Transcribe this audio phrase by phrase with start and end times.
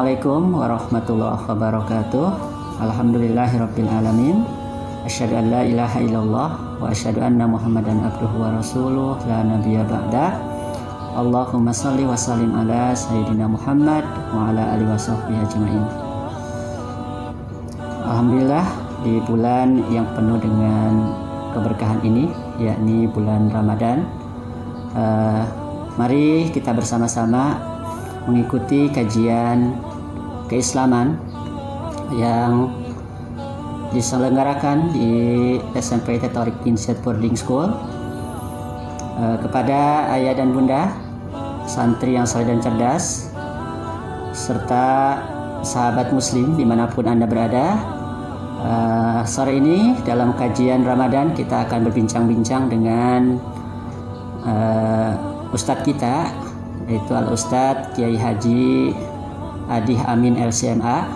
[0.00, 2.28] Assalamualaikum warahmatullahi wabarakatuh.
[2.80, 4.48] Alhamdulillahirabbil alamin.
[5.04, 10.40] Asyhadu an la ilaha illallah wa asyhadu anna Muhammadan abduhu wa rasuluh la nabiyya ba'da.
[11.20, 14.00] Allahumma salli wa sallim ala sayyidina Muhammad
[14.32, 15.84] wa ala alihi washabbihi ajmain.
[18.00, 18.66] Alhamdulillah
[19.04, 21.12] di bulan yang penuh dengan
[21.52, 24.08] keberkahan ini yakni bulan Ramadan.
[24.96, 25.44] Uh,
[26.00, 27.60] mari kita bersama-sama
[28.24, 29.89] mengikuti kajian
[30.50, 31.14] keislaman
[32.18, 32.74] yang
[33.94, 35.10] diselenggarakan di
[35.78, 37.70] SMP Tetorik Inset Boarding School.
[39.20, 40.96] Uh, kepada ayah dan bunda
[41.68, 43.28] santri yang saleh dan cerdas
[44.32, 45.20] serta
[45.60, 47.76] sahabat muslim di mana pun anda berada
[48.64, 53.36] uh, sore ini dalam kajian Ramadan kita akan berbincang-bincang dengan
[54.46, 55.12] uh,
[55.52, 56.32] Ustadz kita
[56.88, 58.96] yaitu Al Ustadz Kiai Haji
[59.70, 61.06] Adih Amin LCMA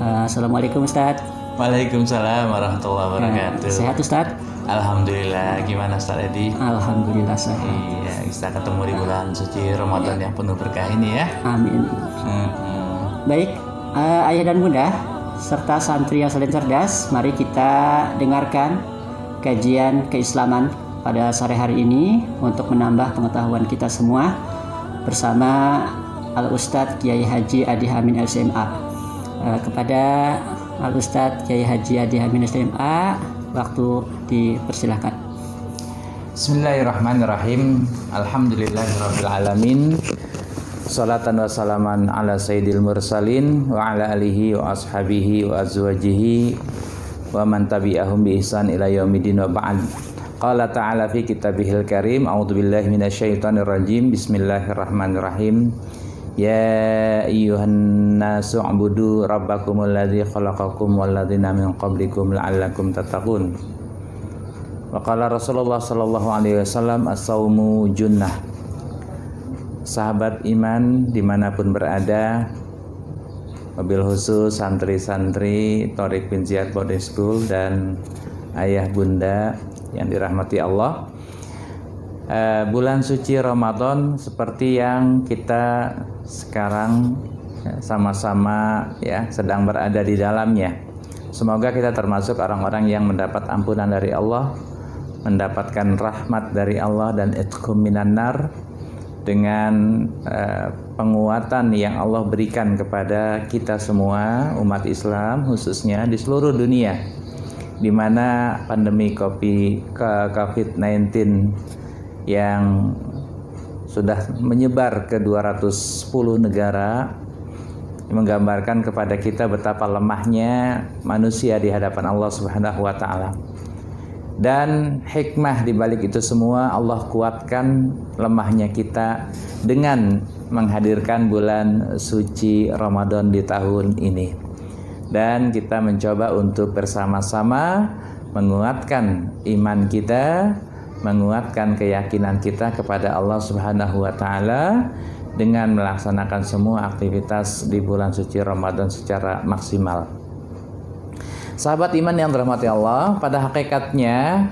[0.00, 3.64] uh, Assalamualaikum Ustadz Waalaikumsalam warahmatullahi wabarakatuh.
[3.64, 4.28] Ya, sehat Ustaz?
[4.68, 5.64] Alhamdulillah.
[5.64, 6.52] Gimana Ustaz Edi?
[6.52, 7.64] Alhamdulillah sehat.
[8.04, 11.24] Iya, kita ketemu di bulan suci Ramadan yang penuh berkah ini ya.
[11.48, 11.88] Amin.
[11.88, 12.48] Hmm.
[13.24, 13.56] Baik,
[13.96, 14.92] uh, ayah dan bunda
[15.40, 18.76] serta santri yang saling cerdas, mari kita dengarkan
[19.40, 20.68] kajian keislaman
[21.00, 24.36] pada sore hari ini untuk menambah pengetahuan kita semua
[25.08, 25.80] bersama
[26.36, 28.64] Al Ustadz Kiai Haji Adi Hamin LCMA.
[29.40, 30.36] Uh, kepada
[30.84, 33.16] Al Ustadz Kiai Haji Adi Hamin SMA
[33.56, 35.16] waktu dipersilahkan.
[36.36, 37.88] Bismillahirrahmanirrahim.
[38.12, 39.80] Alhamdulillahirabbil alamin
[40.84, 46.52] Salatan wa salaman ala sayyidil mursalin wa ala alihi wa ashabihi wa azwajihi
[47.32, 49.80] wa man tabi'ahum bi ihsan ila yaumidin wa ba'd.
[50.36, 55.72] Qala ta'ala fi kitabihil karim A'udzu billahi minasyaitonir rajim Bismillahirrahmanirrahim
[56.36, 57.72] Ya ayyuhan
[58.20, 63.56] nasu ubudu rabbakumul ladzi khalaqakum wal ladzina min qablikum la'allakum tattaqun.
[64.92, 68.36] Wa qala Rasulullah sallallahu alaihi wasallam as-saumu junnah.
[69.88, 72.52] Sahabat iman di mana pun berada,
[73.80, 77.96] mobil khusus santri-santri Torik bin Ziyad School dan
[78.60, 79.56] ayah bunda
[79.96, 81.08] yang dirahmati Allah.
[82.26, 85.94] Uh, bulan suci Ramadan seperti yang kita
[86.26, 87.14] sekarang
[87.62, 90.74] ya, sama-sama ya sedang berada di dalamnya.
[91.30, 94.58] Semoga kita termasuk orang-orang yang mendapat ampunan dari Allah,
[95.22, 98.18] mendapatkan rahmat dari Allah dan itqum minan
[99.26, 106.94] dengan uh, penguatan yang Allah berikan kepada kita semua umat Islam khususnya di seluruh dunia
[107.82, 111.12] di mana pandemi COVID-19
[112.26, 112.92] yang
[113.86, 115.70] sudah menyebar ke 210
[116.42, 117.16] negara
[118.06, 123.30] menggambarkan kepada kita betapa lemahnya manusia di hadapan Allah Subhanahu wa taala.
[124.36, 127.88] Dan hikmah di balik itu semua Allah kuatkan
[128.20, 129.32] lemahnya kita
[129.64, 130.20] dengan
[130.52, 134.36] menghadirkan bulan suci Ramadan di tahun ini.
[135.08, 137.88] Dan kita mencoba untuk bersama-sama
[138.36, 140.52] menguatkan iman kita,
[141.04, 144.92] menguatkan keyakinan kita kepada Allah Subhanahu wa taala
[145.36, 150.08] dengan melaksanakan semua aktivitas di bulan suci Ramadan secara maksimal.
[151.56, 154.48] Sahabat iman yang dirahmati Allah, pada hakikatnya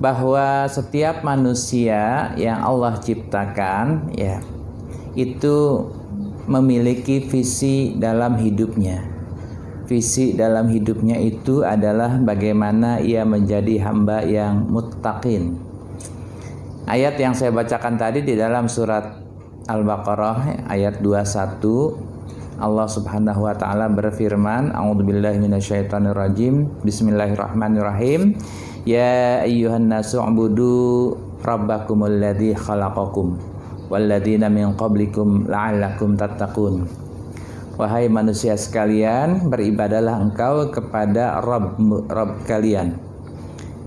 [0.00, 4.40] bahwa setiap manusia yang Allah ciptakan ya
[5.12, 5.84] itu
[6.48, 9.04] memiliki visi dalam hidupnya.
[9.84, 15.58] Visi dalam hidupnya itu adalah bagaimana ia menjadi hamba yang muttaqin,
[16.90, 19.22] Ayat yang saya bacakan tadi di dalam surat
[19.70, 21.62] Al-Baqarah ayat 21
[22.58, 26.82] Allah Subhanahu wa taala berfirman, A'udzubillahi minasyaitonirrajim.
[26.82, 28.34] Bismillahirrahmanirrahim.
[28.82, 31.14] Ya ayyuhan nasu ubudu
[31.46, 33.38] rabbakumul ladzi khalaqakum
[33.86, 36.90] walladzina min qablikum la'allakum tattaqun.
[37.78, 41.78] Wahai manusia sekalian, beribadalah engkau kepada Rabb,
[42.10, 43.09] Rabb kalian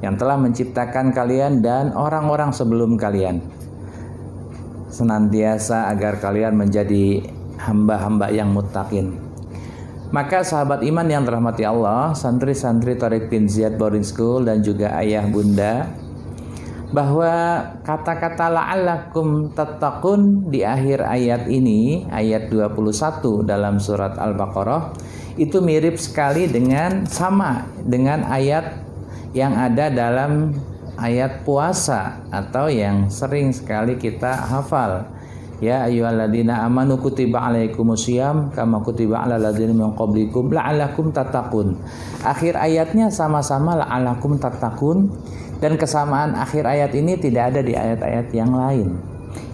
[0.04, 3.40] yang telah menciptakan kalian dan orang-orang sebelum kalian.
[4.92, 7.24] Senantiasa agar kalian menjadi
[7.64, 9.16] hamba-hamba yang mutakin.
[10.14, 15.26] Maka sahabat iman yang terhormati Allah, santri-santri Torik bin Ziyad Boarding School dan juga ayah
[15.26, 15.90] bunda
[16.94, 24.94] bahwa kata-kata la'allakum tattaqun di akhir ayat ini, ayat 21 dalam surat Al-Baqarah
[25.42, 28.83] itu mirip sekali dengan sama dengan ayat
[29.34, 30.54] yang ada dalam
[30.98, 35.10] ayat puasa atau yang sering sekali kita hafal
[35.64, 41.80] Ya ayyuhalladzina amanu kutiba alaikumusiyam kama kutiba alal ladzina min qablikum la'allakum tattaqun.
[42.20, 45.08] Akhir ayatnya sama-sama la'allakum tattaqun
[45.64, 49.00] dan kesamaan akhir ayat ini tidak ada di ayat-ayat yang lain.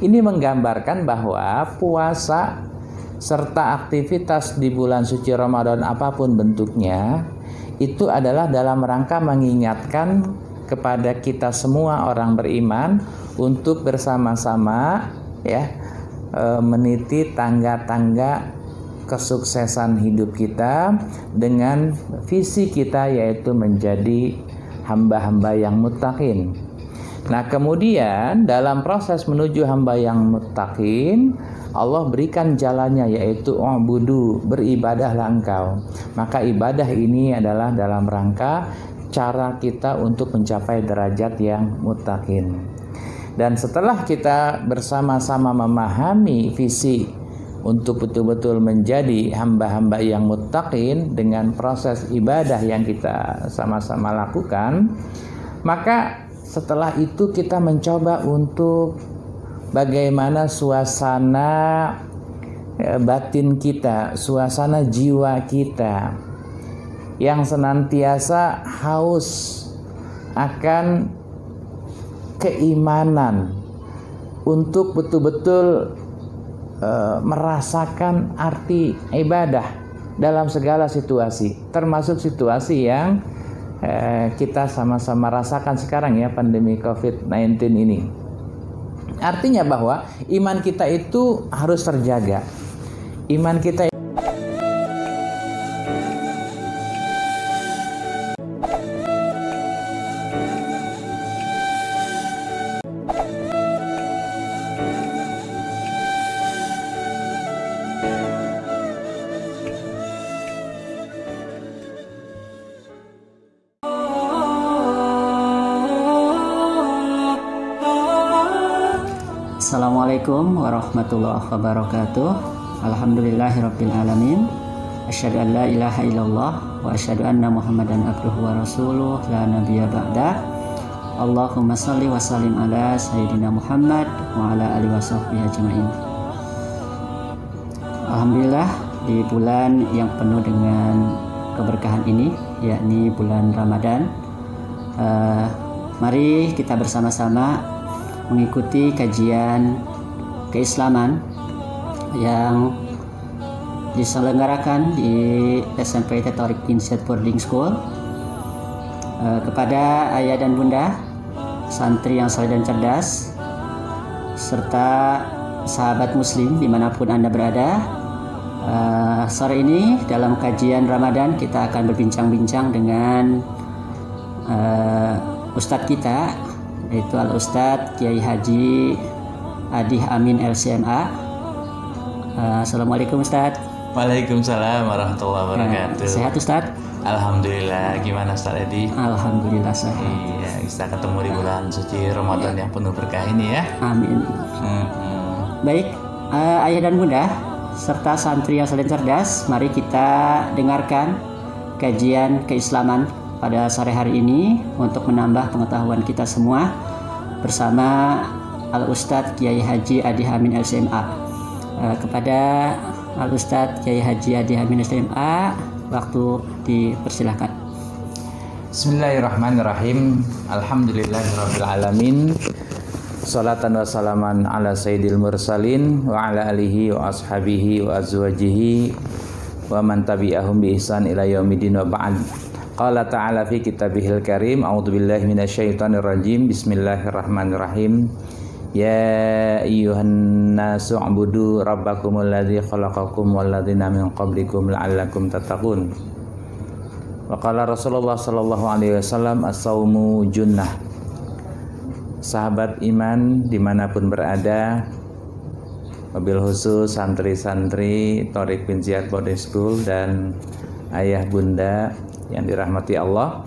[0.01, 2.57] Ini menggambarkan bahwa puasa
[3.21, 7.21] serta aktivitas di bulan suci Ramadan apa pun bentuknya
[7.79, 10.27] itu adalah dalam rangka mengingatkan
[10.67, 13.01] kepada kita semua orang beriman
[13.39, 15.09] untuk bersama-sama
[15.41, 15.71] ya
[16.29, 18.53] e, meniti tangga-tangga
[19.09, 20.93] kesuksesan hidup kita
[21.33, 21.97] dengan
[22.29, 24.37] visi kita yaitu menjadi
[24.85, 26.53] hamba-hamba yang mutakin.
[27.29, 31.37] Nah, kemudian dalam proses menuju hamba yang mutakin,
[31.73, 35.85] Allah berikan jalannya yaitu budu beribadahlah engkau.
[36.17, 38.69] Maka ibadah ini adalah dalam rangka
[39.09, 42.57] cara kita untuk mencapai derajat yang mutakin.
[43.37, 47.07] Dan setelah kita bersama-sama memahami visi
[47.63, 54.95] untuk betul-betul menjadi hamba-hamba yang mutakin dengan proses ibadah yang kita sama-sama lakukan,
[55.63, 58.97] maka setelah itu kita mencoba untuk
[59.71, 61.51] bagaimana suasana
[62.77, 66.29] eh, batin kita, suasana jiwa kita
[67.19, 69.59] yang senantiasa haus
[70.39, 71.11] akan
[72.39, 73.59] keimanan
[74.47, 75.93] untuk betul-betul
[76.79, 79.67] e, merasakan arti ibadah
[80.15, 83.19] dalam segala situasi, termasuk situasi yang
[83.83, 83.91] e,
[84.39, 87.99] kita sama-sama rasakan sekarang ya pandemi COVID-19 ini.
[89.19, 92.43] Artinya bahwa iman kita itu harus terjaga.
[93.29, 93.91] Iman kita
[120.89, 122.29] warahmatullahi wabarakatuh.
[122.81, 124.49] Alhamdulillahirabbil alamin.
[125.05, 129.21] Asyhadu an la ilaha illallah wa asyhadu anna Muhammadan abduhu wa rasuluh.
[129.29, 130.41] La nabiyya ba'da.
[131.21, 135.87] Allahumma salli wa sallim ala sayyidina Muhammad wa ala alihi washabbihi ajmain.
[138.09, 138.69] Alhamdulillah
[139.05, 140.93] di bulan yang penuh dengan
[141.53, 142.33] keberkahan ini
[142.65, 144.09] yakni bulan Ramadan
[144.97, 145.45] uh,
[146.01, 147.61] mari kita bersama-sama
[148.33, 149.77] mengikuti kajian
[150.49, 151.21] keislaman
[152.17, 152.73] yang
[153.93, 155.13] diselenggarakan di
[155.81, 157.73] SMP Tetorik Inset Boarding School.
[159.19, 160.95] Uh, kepada ayah dan bunda
[161.67, 163.35] santri yang saleh dan cerdas
[164.39, 165.19] serta
[165.67, 167.83] sahabat muslim di mana pun anda berada
[168.63, 173.43] uh, sore ini dalam kajian Ramadan kita akan berbincang-bincang dengan
[174.47, 175.13] uh,
[175.59, 176.31] Ustadz kita
[176.89, 178.95] yaitu Al Ustadz Kiai Haji
[179.69, 181.13] Adih Amin LCMA.
[182.33, 183.61] Uh, Assalamualaikum Ustadz.
[183.93, 186.05] Waalaikumsalam warahmatullahi ya, wabarakatuh.
[186.05, 186.73] Uh, sehat Ustadz?
[187.05, 188.01] Alhamdulillah.
[188.01, 188.89] Gimana Ustadz Edi?
[188.89, 190.01] Alhamdulillah sehat.
[190.01, 192.65] Iya, kita ketemu di bulan suci Ramadan ya.
[192.65, 193.63] yang penuh berkah ini ya.
[193.85, 194.25] Amin.
[194.57, 194.85] Hmm.
[195.61, 195.93] Baik,
[196.33, 197.29] uh, ayah dan bunda
[197.77, 201.13] serta santri yang saling cerdas, mari kita dengarkan
[201.77, 203.05] kajian keislaman
[203.37, 206.73] pada sore hari ini untuk menambah pengetahuan kita semua
[207.39, 208.19] bersama
[208.69, 211.01] Al Ustadz Kiai Haji Adi Hamin LCMA.
[211.79, 212.39] Uh, kepada
[213.17, 215.57] Al Ustadz Kiai Haji Adi Hamin LCMA,
[215.89, 216.23] waktu
[216.69, 217.49] dipersilahkan.
[218.69, 220.21] Bismillahirrahmanirrahim.
[220.53, 222.17] Alhamdulillahirabbil alamin.
[223.25, 228.93] Salatan wa salaman ala sayyidil mursalin wa ala alihi wa ashabihi wa azwajihi
[229.69, 232.21] wa man tabi'ahum bi ihsan ila yaumidin wa ba'd.
[232.77, 238.07] Qala ta'ala fi kitabihil karim A'udhu billahi minasyaitonir rajim Bismillahirrahmanirrahim
[238.69, 245.89] Ya ayyuhan nasu abudu rabbakumul ladzi khalaqakum wal ladzina min qablikum la'allakum tattaqun
[247.25, 250.69] Wa qala Rasulullah sallallahu alaihi wasallam as-saumu junnah
[252.21, 254.85] Sahabat iman di mana pun berada
[256.09, 260.33] Mobil khusus santri-santri Torik bin Ziyad Boarding School dan
[260.89, 261.93] ayah bunda
[262.33, 263.45] yang dirahmati Allah.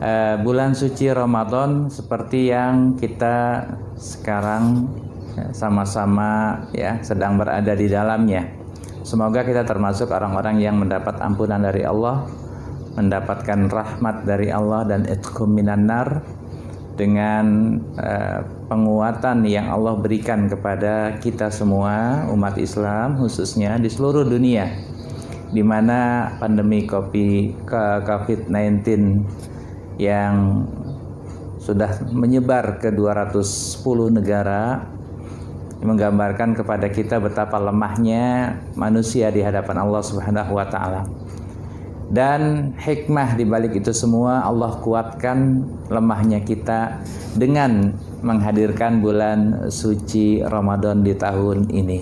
[0.00, 3.68] Uh, bulan suci Ramadan seperti yang kita
[4.04, 4.84] sekarang
[5.32, 8.44] ya, sama-sama ya sedang berada di dalamnya.
[9.04, 12.24] Semoga kita termasuk orang-orang yang mendapat ampunan dari Allah,
[12.96, 16.24] mendapatkan rahmat dari Allah dan itqum minan nar
[16.94, 24.70] dengan uh, penguatan yang Allah berikan kepada kita semua umat Islam khususnya di seluruh dunia
[25.50, 28.86] di mana pandemi COVID-19
[29.98, 30.34] yang
[31.64, 33.80] sudah menyebar ke 210
[34.12, 34.84] negara
[35.80, 41.02] menggambarkan kepada kita betapa lemahnya manusia di hadapan Allah Subhanahu wa taala.
[42.04, 47.00] Dan hikmah di balik itu semua Allah kuatkan lemahnya kita
[47.32, 52.00] dengan menghadirkan bulan suci Ramadan di tahun ini.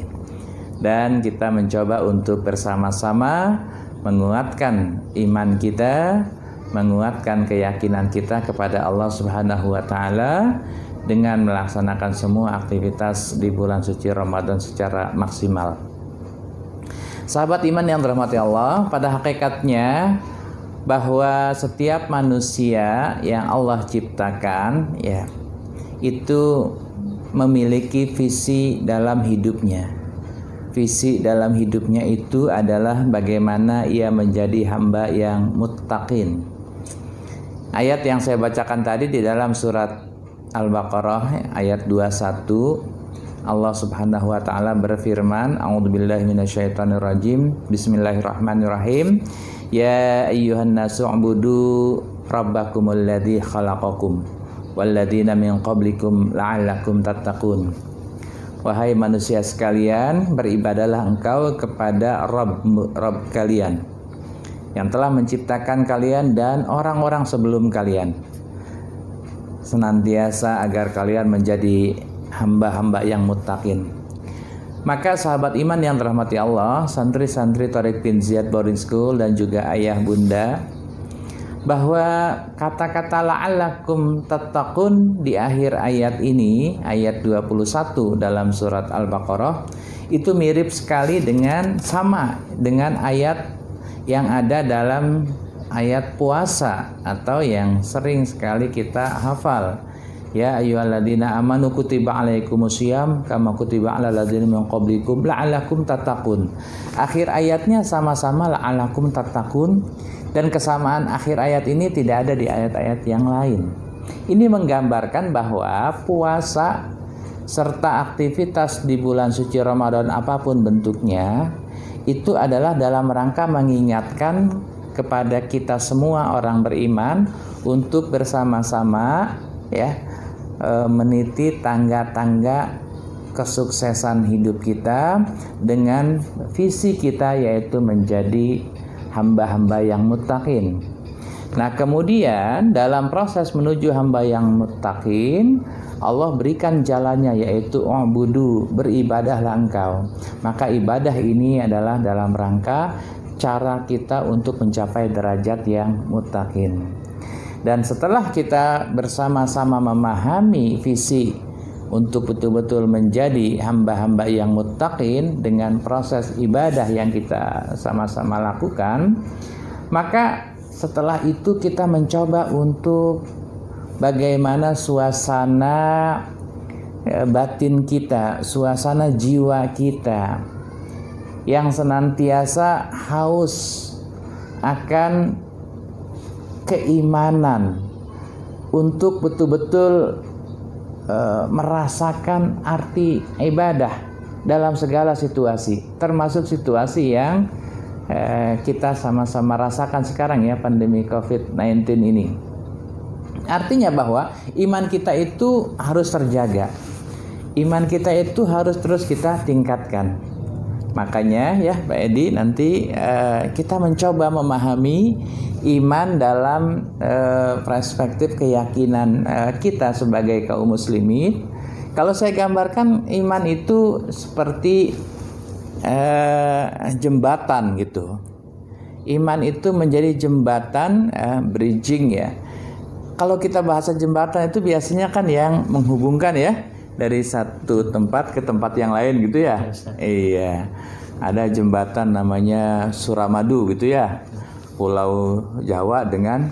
[0.83, 3.62] Dan kita mencoba untuk bersama-sama
[4.02, 6.26] menguatkan iman kita,
[6.73, 10.64] menguatkan keyakinan kita kepada Allah Subhanahu wa taala
[11.07, 15.79] dengan melaksanakan semua aktivitas di bulan suci Ramadan secara maksimal.
[17.26, 20.19] Sahabat iman yang dirahmati Allah, pada hakikatnya
[20.83, 25.31] bahwa setiap manusia yang Allah ciptakan ya
[26.02, 26.75] itu
[27.33, 29.88] memiliki visi dalam hidupnya.
[30.73, 36.51] Visi dalam hidupnya itu adalah bagaimana ia menjadi hamba yang muttaqin.
[37.73, 40.05] Ayat yang saya bacakan tadi di dalam surat
[40.52, 47.73] Al-Baqarah ayat 21 Allah Subhanahu wa taala berfirman, A'udzubillahi minasyaitonirrajim.
[47.73, 49.25] Bismillahirrahmanirrahim.
[49.73, 54.21] Ya ayyuhan nasu ubudu rabbakumul ladzi khalaqakum
[54.76, 57.73] walladzina min qablikum la'allakum tattaqun.
[58.61, 63.91] Wahai manusia sekalian, beribadalah engkau kepada Rabb, Rabb kalian
[64.73, 68.17] yang telah menciptakan kalian dan orang-orang sebelum kalian.
[69.62, 71.97] Senantiasa agar kalian menjadi
[72.33, 73.93] hamba-hamba yang mutakin.
[74.83, 79.95] Maka sahabat iman yang dirahmati Allah, santri-santri Tariq bin Ziyad Boarding School dan juga ayah
[80.02, 80.59] bunda
[81.62, 89.71] bahwa kata-kata la'allakum tattaqun di akhir ayat ini, ayat 21 dalam surat Al-Baqarah
[90.11, 93.62] itu mirip sekali dengan sama dengan ayat
[94.09, 95.26] yang ada dalam
[95.73, 99.92] ayat puasa atau yang sering sekali kita hafal
[100.32, 106.49] Ya ayyuhalladzina amanu kutiba alaikumusiyam kama kutiba alal ladzina min qablikum la'allakum tattaqun.
[106.97, 109.85] Akhir ayatnya sama-sama la'allakum tattaqun
[110.32, 113.76] dan kesamaan akhir ayat ini tidak ada di ayat-ayat yang lain.
[114.25, 116.97] Ini menggambarkan bahwa puasa
[117.44, 121.52] serta aktivitas di bulan suci Ramadan apa pun bentuknya
[122.09, 124.50] itu adalah dalam rangka mengingatkan
[124.92, 127.30] kepada kita semua orang beriman
[127.64, 129.38] untuk bersama-sama
[129.73, 129.97] ya
[130.61, 132.82] e, meniti tangga-tangga
[133.32, 135.25] kesuksesan hidup kita
[135.56, 136.21] dengan
[136.52, 138.61] visi kita yaitu menjadi
[139.16, 140.85] hamba-hamba yang mutakin.
[141.52, 145.61] Nah, kemudian dalam proses menuju hamba yang mutakin,
[146.02, 150.11] Allah berikan jalannya yaitu budu beribadahlah engkau.
[150.42, 152.99] Maka ibadah ini adalah dalam rangka
[153.38, 156.82] cara kita untuk mencapai derajat yang mutakin.
[157.62, 161.30] Dan setelah kita bersama-sama memahami visi
[161.92, 169.14] untuk betul-betul menjadi hamba-hamba yang muttaqin dengan proses ibadah yang kita sama-sama lakukan,
[169.94, 173.41] maka setelah itu kita mencoba untuk
[174.02, 175.78] bagaimana suasana
[177.06, 180.42] ya, batin kita, suasana jiwa kita
[181.47, 183.54] yang senantiasa haus
[184.59, 185.38] akan
[186.66, 187.82] keimanan
[188.75, 190.23] untuk betul-betul
[191.06, 193.90] uh, merasakan arti ibadah
[194.42, 197.50] dalam segala situasi, termasuk situasi yang
[198.06, 202.51] uh, kita sama-sama rasakan sekarang ya pandemi COVID-19 ini.
[203.46, 206.70] Artinya bahwa iman kita itu harus terjaga.
[207.52, 210.32] Iman kita itu harus terus kita tingkatkan.
[210.92, 215.16] Makanya ya Pak Edi nanti uh, kita mencoba memahami
[215.80, 216.62] iman dalam
[217.00, 221.49] uh, perspektif keyakinan uh, kita sebagai kaum muslimin.
[221.92, 224.96] Kalau saya gambarkan iman itu seperti
[225.84, 228.16] uh, jembatan gitu.
[229.02, 232.32] Iman itu menjadi jembatan uh, bridging ya.
[233.16, 236.52] Kalau kita bahasa jembatan itu biasanya kan yang menghubungkan ya
[236.97, 239.73] dari satu tempat ke tempat yang lain gitu ya.
[240.00, 240.69] Iya.
[241.23, 244.26] Ada jembatan namanya Suramadu gitu ya
[244.75, 246.50] Pulau Jawa dengan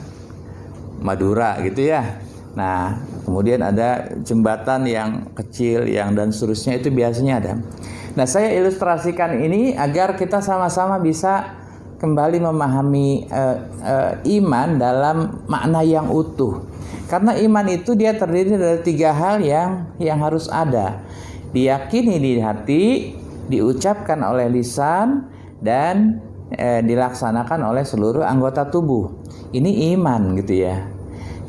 [1.01, 2.21] Madura gitu ya.
[2.55, 7.53] Nah, kemudian ada jembatan yang kecil yang dan seterusnya itu biasanya ada.
[8.19, 11.57] Nah, saya ilustrasikan ini agar kita sama-sama bisa
[12.01, 16.65] kembali memahami uh, uh, iman dalam makna yang utuh.
[17.07, 21.05] Karena iman itu dia terdiri dari tiga hal yang yang harus ada.
[21.51, 22.85] Diyakini di hati,
[23.51, 25.27] diucapkan oleh lisan,
[25.59, 26.23] dan
[26.55, 29.11] eh, dilaksanakan oleh seluruh anggota tubuh.
[29.51, 31.00] Ini iman gitu ya.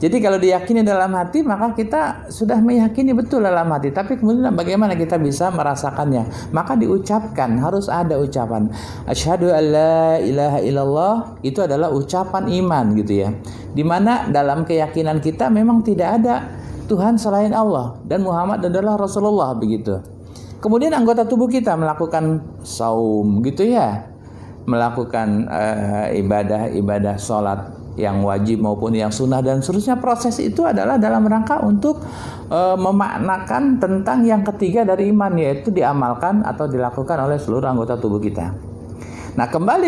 [0.02, 3.94] Jadi kalau diyakini dalam hati maka kita sudah meyakini betul dalam hati.
[3.94, 6.50] Tapi kemudian bagaimana kita bisa merasakannya?
[6.50, 8.74] Maka diucapkan, harus ada ucapan.
[9.06, 11.16] Asyhadu alla ilaha illallah
[11.46, 13.30] itu adalah ucapan iman gitu ya.
[13.78, 16.50] Di mana dalam keyakinan kita memang tidak ada
[16.90, 20.02] Tuhan selain Allah dan Muhammad adalah Rasulullah begitu.
[20.66, 24.10] Kemudian anggota tubuh kita melakukan saum gitu ya.
[24.66, 25.46] Melakukan
[26.10, 31.60] ibadah-ibadah uh, sholat yang wajib maupun yang sunnah dan seterusnya proses itu adalah dalam rangka
[31.64, 32.00] untuk
[32.48, 38.20] e, memaknakan tentang yang ketiga dari iman yaitu diamalkan atau dilakukan oleh seluruh anggota tubuh
[38.20, 38.56] kita.
[39.36, 39.88] Nah, kembali